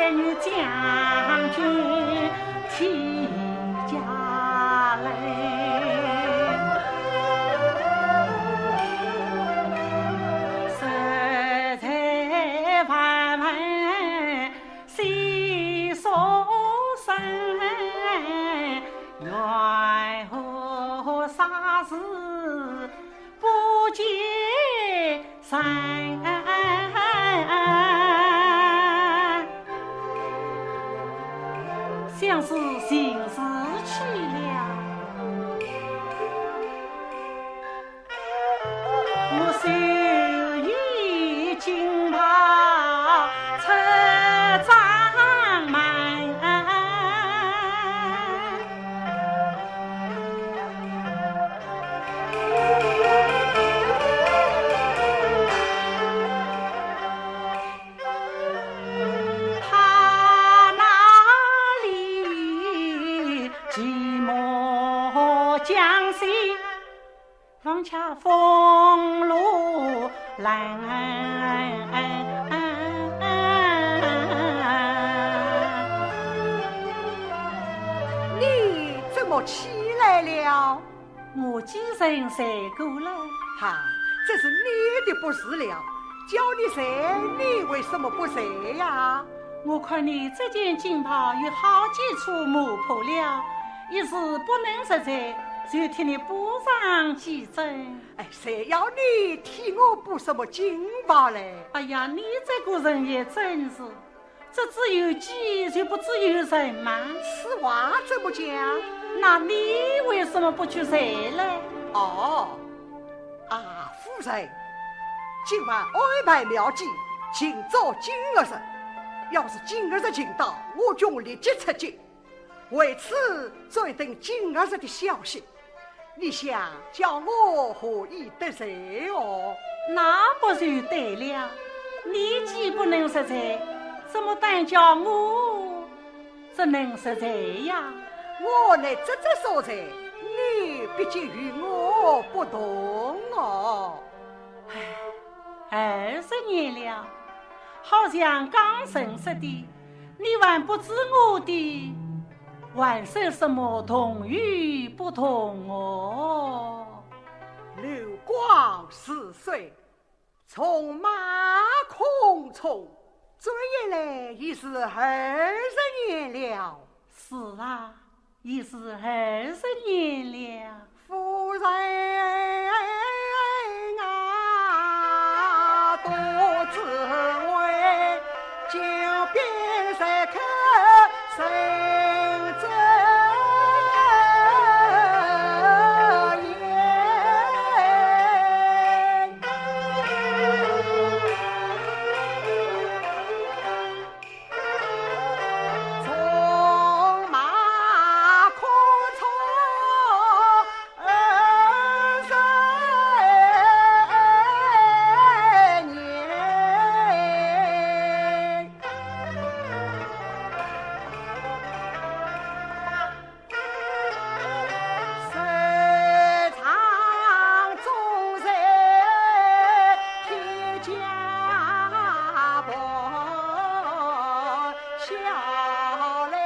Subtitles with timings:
[0.00, 0.50] 为女将
[1.54, 1.58] 军
[2.70, 2.80] 添
[3.86, 3.92] 家
[5.04, 5.06] 累。
[10.70, 10.80] 实
[11.82, 11.84] 在
[12.88, 13.44] 万万
[14.86, 16.10] 心所
[17.04, 17.14] 生，
[19.20, 19.30] 愿
[20.26, 21.94] 何啥事
[23.38, 23.46] 不
[23.92, 24.02] 见
[25.42, 25.60] 神？
[66.20, 66.26] 西，
[67.62, 70.46] 放恰风露冷。
[78.38, 80.78] 你怎么起来了？
[81.42, 82.44] 我精神才
[82.76, 83.10] 过了？
[83.58, 83.78] 哈，
[84.28, 85.82] 这是你的不是了。
[86.28, 86.84] 叫你睡，
[87.38, 89.24] 你为什么不睡呀？
[89.64, 93.42] 我看你这件锦袍有好几处磨破了，
[93.90, 95.34] 一时不能实在，
[95.72, 98.00] 就替你补上几针。
[98.16, 101.54] 哎，谁要你替我补什么金袍嘞？
[101.72, 103.76] 哎呀，你这个人也真是，
[104.52, 106.98] 这只有己就不只有人嘛。
[107.22, 108.44] 此话怎么讲？
[109.20, 111.60] 那你为什么不去谁呢？
[111.92, 112.58] 哦，
[113.48, 114.50] 啊，夫人，
[115.46, 116.84] 今晚安排妙计，
[117.32, 118.48] 请找金儿日。
[119.30, 121.96] 要是金儿子请到，我就立即出击。
[122.70, 125.44] 为此，再等金儿日的消息。
[126.14, 129.54] 你想叫我何以得罪哦？
[129.94, 131.50] 那不就对了？
[132.04, 133.58] 你既不能实在，
[134.06, 135.84] 怎么单叫我
[136.54, 137.28] 只能实在
[137.64, 137.84] 呀？
[138.42, 143.98] 我乃只只所在，你毕竟与我不同哦。
[145.70, 147.06] 二十年了，
[147.82, 149.68] 好像刚认识的，
[150.18, 151.94] 你还不知我的
[152.74, 156.86] 还说什么同与不同哦？
[157.76, 159.72] 流光似水，
[160.46, 161.08] 从马
[161.88, 162.88] 空冲，
[163.38, 165.76] 转眼来已是二十
[166.08, 166.78] 年了。
[167.12, 167.92] 是啊，
[168.42, 170.86] 已是二十年了。
[171.06, 171.60] 夫人
[225.70, 226.39] 笑来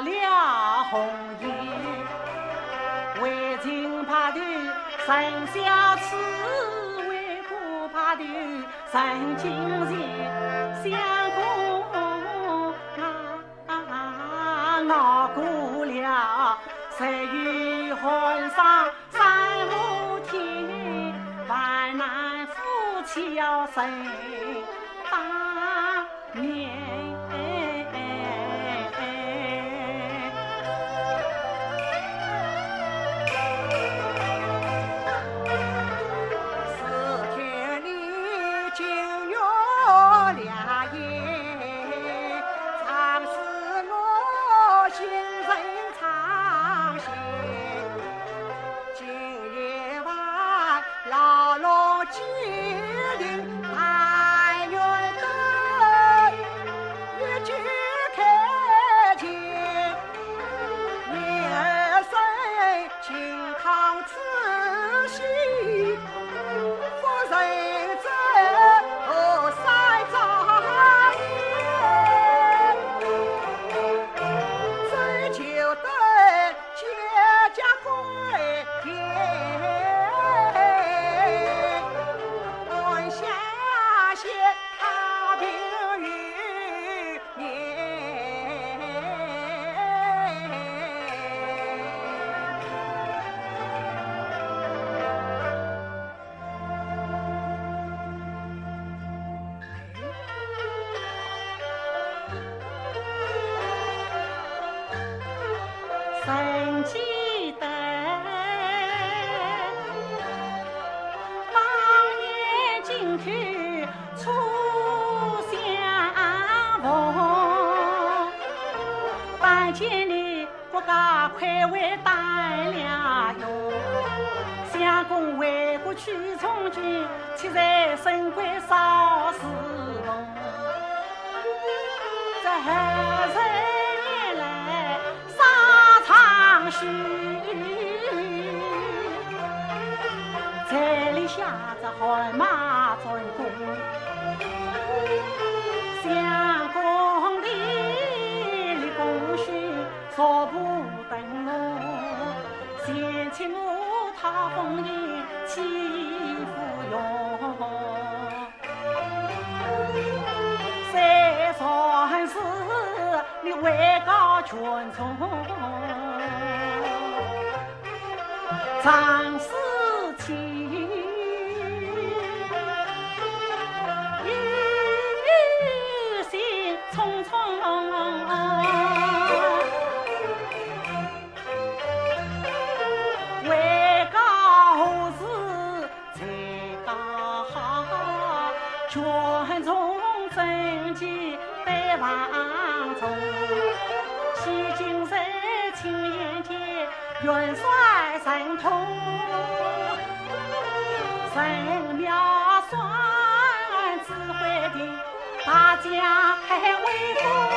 [0.00, 1.08] 了红
[1.40, 1.48] 颜，
[3.22, 4.38] 为情怕头
[5.06, 6.16] 生小气，
[7.08, 8.22] 为国怕头
[8.92, 9.44] 生金
[9.88, 9.92] 钱，
[10.82, 10.92] 相
[11.34, 11.38] 公
[13.68, 13.72] 啊，
[14.90, 14.92] 熬
[15.28, 16.58] 过了
[16.98, 20.38] 十月寒霜三伏天，
[21.48, 22.52] 万难夫
[23.04, 23.76] 妻要生
[25.10, 26.75] 大年。
[121.38, 122.10] 快为带
[122.72, 123.44] 了哟，
[124.72, 129.40] 相公为国去从军，却在深闺少侍
[130.06, 130.08] 奉。
[132.42, 132.50] 这二
[133.28, 133.75] 十年来沙
[136.68, 136.72] 这
[141.12, 143.44] 里下着汗马战鼓
[164.46, 165.16] 位高权重，
[168.82, 169.48] 长事
[170.18, 170.26] 情
[174.24, 174.26] 一
[176.30, 176.34] 心
[176.94, 177.34] 匆匆。
[188.88, 189.98] 权从
[190.30, 191.68] 分际对
[192.00, 192.04] 王
[192.98, 193.08] 中，
[194.46, 195.18] 西京城
[195.74, 196.56] 亲眼见
[197.22, 197.64] 元帅
[198.22, 198.86] 神通，
[201.34, 201.42] 神
[201.96, 202.14] 庙
[202.70, 202.78] 算
[204.06, 204.38] 指挥
[204.78, 204.78] 的
[205.44, 205.90] 大将
[206.46, 206.84] 还威
[207.24, 207.55] 风。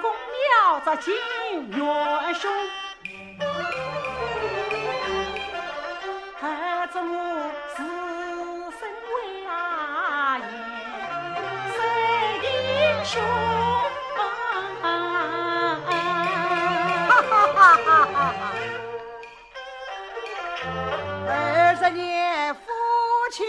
[0.00, 1.14] 公庙子金
[1.70, 2.50] 元兄，
[6.40, 6.44] 儿
[6.90, 7.04] 子我
[7.76, 7.78] 自
[8.78, 8.80] 身
[9.14, 9.14] 为
[9.46, 9.50] 阿
[10.38, 10.42] 爷，
[11.76, 11.78] 谁
[12.42, 12.46] 英
[13.04, 13.12] 雄？
[21.28, 21.30] 二
[21.76, 22.60] 十年夫
[23.32, 23.44] 妻。